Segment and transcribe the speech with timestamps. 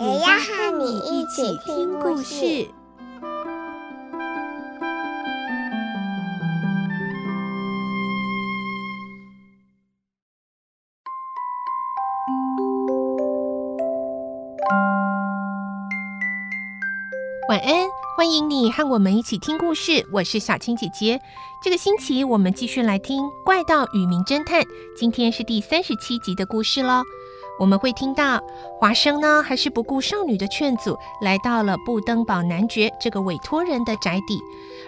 [0.00, 2.66] 也要和你一起听故事。
[17.50, 17.86] 晚安，
[18.16, 20.06] 欢迎你和我们一起听故事。
[20.14, 21.20] 我是小青姐姐。
[21.62, 24.62] 这个星期我们继续来听《怪盗与名侦探》，
[24.96, 27.02] 今天是第三十七集的故事喽。
[27.60, 28.42] 我们会听到
[28.78, 34.40] 华生呢，还是不顾少女的劝阻，来到了布登堡男爵这个委托人的宅邸。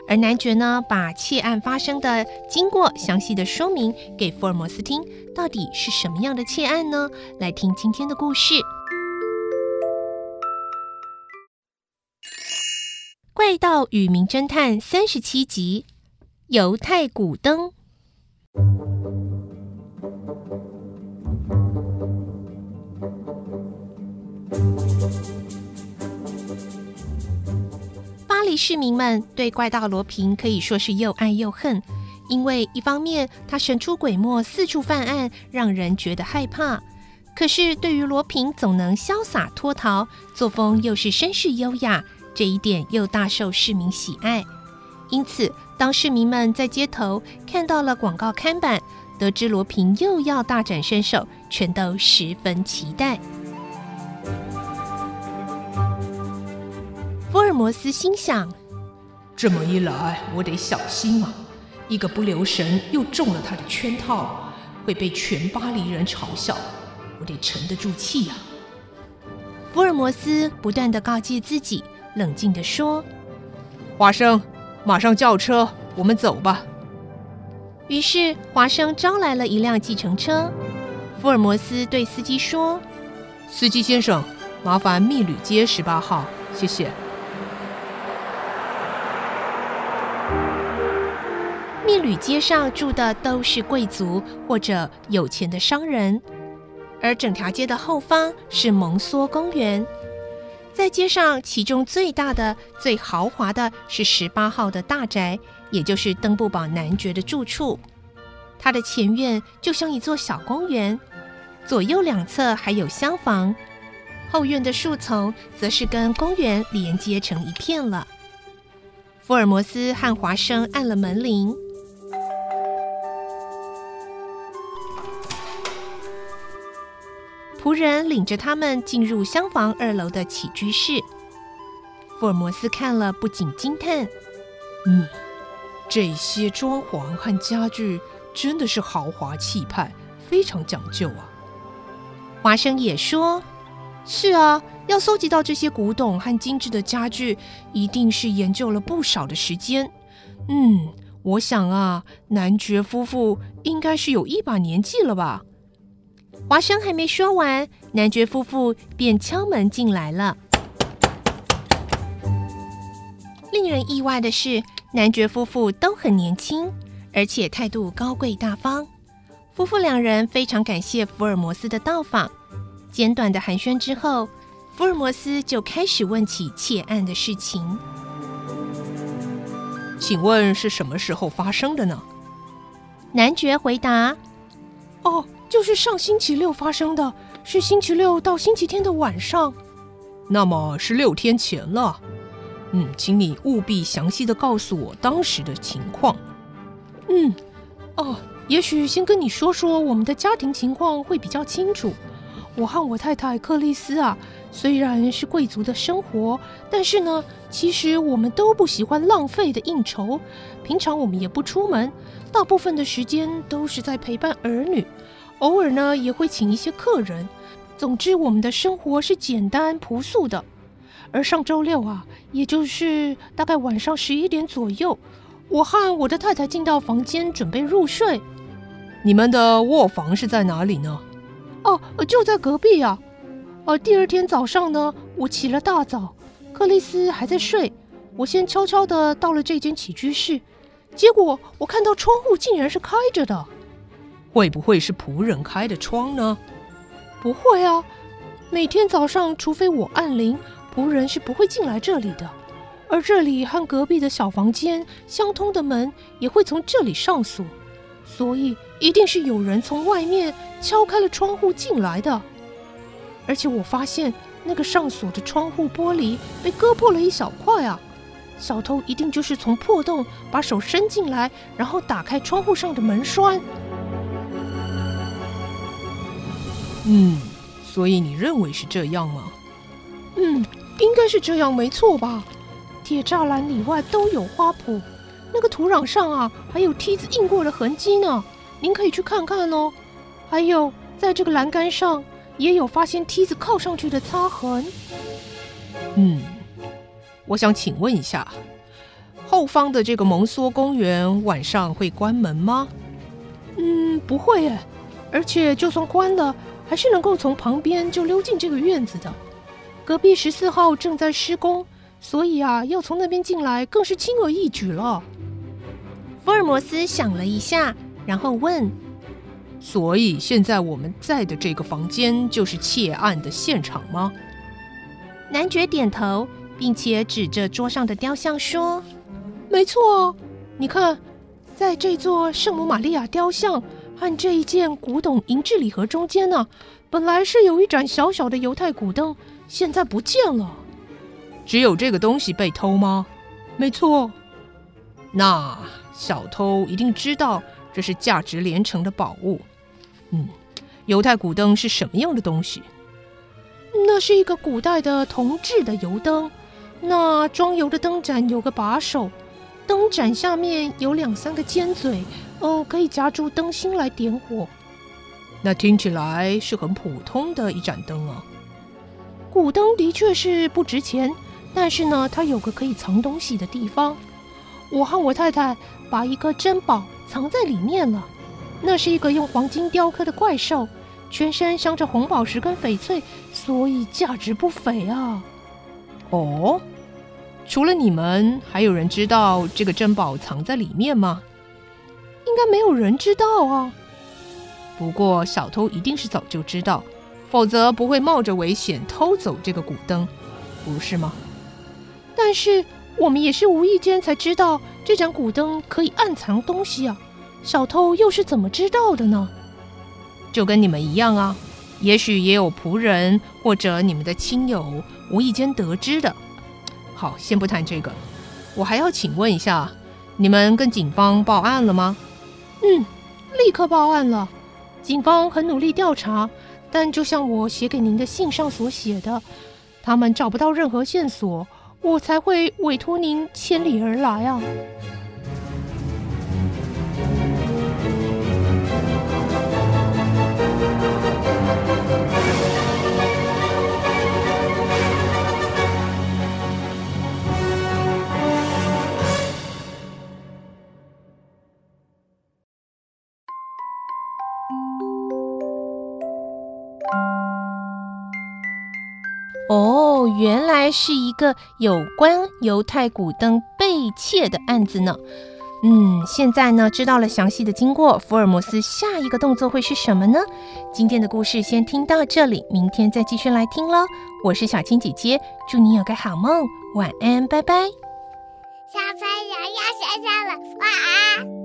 [0.08, 5.04] 而男爵呢，把窃案发生的经过详细的说明给福尔摩斯听。
[5.34, 7.10] 到底是什么样的窃案呢？
[7.38, 8.54] 来听今天的故事，
[13.34, 15.84] 《怪盗与名侦探》三十七集，
[16.46, 17.68] 《犹太古灯》。
[28.56, 31.82] 市民们对怪盗罗平可以说是又爱又恨，
[32.28, 36.78] 因为一方面他神出鬼没，四处犯案，让人觉得害怕；
[37.36, 42.02] 可是对于罗平总能潇洒脱逃，作风又是绅士优雅，
[42.34, 44.44] 这一点又大受市民喜爱。
[45.10, 48.80] 因此，当市民们在街头看到了广告看板，
[49.18, 53.20] 得知罗平又要大展身手，全都十分期待。
[57.52, 58.50] 尔摩斯心想：
[59.36, 61.30] 这么一来，我得小心啊！
[61.86, 64.48] 一个不留神又中了他的圈套，
[64.86, 66.56] 会被全巴黎人嘲笑。
[67.20, 68.34] 我得沉得住气呀！
[69.74, 71.84] 福尔摩斯不断的告诫自己，
[72.16, 73.04] 冷静的说
[73.98, 74.40] ：“华生，
[74.82, 76.62] 马上叫车，我们走吧。”
[77.86, 80.50] 于是华生招来了一辆计程车。
[81.20, 82.80] 福尔摩斯对司机说
[83.50, 84.24] ：“司机先生，
[84.64, 86.24] 麻烦密旅街十八号，
[86.54, 86.90] 谢谢。”
[91.92, 96.18] 密旅街上住的都是贵族或者有钱的商人，
[97.02, 99.86] 而整条街的后方是蒙梭公园。
[100.72, 105.38] 在街上，其中最大的、最豪华的是十八号的大宅，
[105.70, 107.78] 也就是登布堡男爵的住处。
[108.58, 110.98] 它的前院就像一座小公园，
[111.66, 113.54] 左右两侧还有厢房，
[114.30, 118.06] 后院的树丛则是跟公园连接成一片了。
[119.20, 121.54] 福尔摩斯和华生按了门铃。
[127.62, 131.00] 仆人领着他们进入厢房二楼的起居室。
[132.18, 134.04] 福尔摩斯看了，不禁惊叹
[134.88, 135.06] ：“嗯，
[135.88, 138.00] 这些装潢和家具
[138.34, 139.92] 真的是豪华气派，
[140.28, 141.30] 非常讲究啊。”
[142.42, 143.40] 华生也说
[144.04, 147.38] ：“是啊，要搜集到这些古董和精致的家具，
[147.72, 149.88] 一定是研究了不少的时间。
[150.48, 150.88] 嗯，
[151.22, 155.42] 我想啊，男爵夫妇应该是有一把年纪了吧。”
[156.52, 160.36] 华生还没说完，男爵夫妇便敲门进来了。
[163.50, 164.62] 令人意外的是，
[164.92, 166.70] 男爵夫妇都很年轻，
[167.14, 168.86] 而且态度高贵大方。
[169.54, 172.30] 夫妇两人非常感谢福尔摩斯的到访。
[172.92, 174.28] 简短的寒暄之后，
[174.76, 177.78] 福尔摩斯就开始问起窃案的事情。
[179.98, 181.98] 请问是什么时候发生的呢？
[183.10, 184.14] 男爵回答
[185.04, 187.12] ：“哦。”就是上星期六发生的，
[187.44, 189.52] 是星期六到星期天的晚上，
[190.26, 192.00] 那么是六天前了。
[192.70, 196.16] 嗯，请你务必详细的告诉我当时的情况。
[197.10, 197.34] 嗯，
[197.96, 198.16] 哦，
[198.48, 201.92] 也许先跟你说说我们的家庭情况会比较清楚。
[202.56, 204.16] 我和我太太克莉丝啊，
[204.50, 206.40] 虽然是贵族的生活，
[206.70, 210.18] 但是呢，其实我们都不喜欢浪费的应酬。
[210.64, 211.92] 平常我们也不出门，
[212.32, 214.86] 大部分的时间都是在陪伴儿女。
[215.42, 217.28] 偶尔呢，也会请一些客人。
[217.76, 220.44] 总之，我们的生活是简单朴素的。
[221.10, 224.96] 而上周六啊，也就是大概晚上十一点左右，
[225.48, 228.20] 我和我的太太进到房间准备入睡。
[229.02, 231.00] 你们的卧房是在哪里呢？
[231.64, 232.96] 哦，就在隔壁啊。
[233.64, 236.14] 呃第二天早上呢，我起了大早，
[236.52, 237.72] 克里斯还在睡，
[238.16, 240.40] 我先悄悄地到了这间起居室，
[240.94, 243.44] 结果我看到窗户竟然是开着的。
[244.32, 246.38] 会不会是仆人开的窗呢？
[247.20, 247.84] 不会啊，
[248.50, 250.38] 每天早上除非我按铃，
[250.74, 252.28] 仆人是不会进来这里的。
[252.88, 257.44] 而这里和隔壁的小房间相通的门也会从这里上锁，
[258.04, 262.20] 所以一定是有人从外面敲开了窗户进来的。
[263.26, 264.12] 而且我发现
[264.44, 267.78] 那个上锁的窗户玻璃被割破了一小块啊！
[268.38, 273.40] 小偷一定就是从破洞把手伸进来，然后打开窗户上的门栓。
[276.86, 277.20] 嗯，
[277.64, 279.30] 所以你认为是这样吗？
[280.16, 280.44] 嗯，
[280.78, 282.22] 应该是这样，没错吧？
[282.82, 284.80] 铁栅栏里外都有花圃，
[285.32, 288.22] 那个土壤上啊，还有梯子印过的痕迹呢。
[288.60, 289.72] 您可以去看看哦。
[290.28, 292.02] 还有，在这个栏杆上。
[292.38, 294.64] 也有发现梯子靠上去的擦痕。
[295.96, 296.22] 嗯，
[297.26, 298.26] 我想请问一下，
[299.28, 302.66] 后方的这个蒙梭公园晚上会关门吗？
[303.58, 304.58] 嗯，不会耶。
[305.12, 306.34] 而且就算关了，
[306.72, 309.12] 还是能够从旁边就溜进这个院子的。
[309.84, 311.66] 隔壁十四号正在施工，
[312.00, 315.02] 所以啊，要从那边进来更是轻而易举了。
[316.24, 318.72] 福尔摩斯想了一下，然后问。
[319.60, 324.10] 所以现在我们在的这个房间就是窃案的现场吗？
[325.30, 326.26] 男爵点头，
[326.58, 328.82] 并且指着桌上的雕像说
[329.52, 330.16] ：“没错，
[330.56, 330.98] 你看，
[331.54, 333.62] 在这座圣母玛利亚雕像
[334.02, 336.48] 和这一件古董银质礼盒中间呢，
[336.90, 339.14] 本来是有一盏小小的犹太古灯，
[339.46, 340.50] 现在不见了。
[341.46, 343.06] 只有这个东西被偷吗？
[343.56, 344.10] 没错。
[345.12, 345.56] 那
[345.94, 347.40] 小偷一定知道
[347.72, 349.40] 这是价值连城的宝物。”
[350.10, 350.28] 嗯，
[350.86, 352.60] 犹太古灯是什么样的东西？
[353.86, 356.28] 那是一个古代的铜制的油灯，
[356.80, 359.08] 那装油的灯盏有个把手，
[359.64, 362.02] 灯盏下面有两三个尖嘴，
[362.42, 364.46] 哦，可以夹住灯芯来点火。
[365.40, 368.22] 那听起来是很普通的一盏灯啊。
[369.30, 371.10] 古灯的确是不值钱，
[371.54, 373.96] 但是呢，它有个可以藏东西的地方。
[374.70, 375.56] 我和我太太
[375.88, 378.04] 把一个珍宝藏在里面了。
[378.60, 380.68] 那是一个用黄金雕刻的怪兽，
[381.10, 385.22] 全身镶着红宝石跟翡翠，所以价值不菲啊。
[386.10, 386.60] 哦，
[387.46, 391.22] 除了你们，还有人知道这个珍宝藏在里面吗？
[392.26, 393.72] 应该没有人知道啊。
[394.78, 396.82] 不过小偷一定是早就知道，
[397.30, 400.06] 否则不会冒着危险偷走这个古灯，
[400.64, 401.12] 不是吗？
[402.16, 402.64] 但是
[402.96, 406.96] 我们也是无意间才知道这盏古灯可以暗藏东西啊。
[407.42, 409.28] 小偷又是怎么知道的呢？
[410.32, 411.36] 就跟你们一样啊，
[411.80, 416.14] 也许也有仆人或者你们的亲友无意间得知的。
[416.94, 417.92] 好，先不谈这个，
[418.54, 419.70] 我还要请问一下，
[420.16, 421.96] 你们跟警方报案了吗？
[422.62, 422.84] 嗯，
[423.44, 424.28] 立刻报案了。
[424.82, 426.28] 警方很努力调查，
[426.70, 429.20] 但就像我写给您的信上所写的，
[429.82, 431.46] 他们找不到任何线索，
[431.80, 434.40] 我才会委托您千里而来啊。
[460.22, 464.94] 原来是一个有关犹太古灯被窃的案子呢。
[465.64, 470.20] 嗯，现在呢，知道了详细的经过，福尔摩斯下一个动作会是什么呢？
[470.72, 473.84] 今天的故事先听到这里，明天再继续来听喽。
[474.22, 477.54] 我是小青姐姐，祝你有个好梦，晚安，拜拜。
[478.72, 481.41] 小朋友要睡觉了，晚安。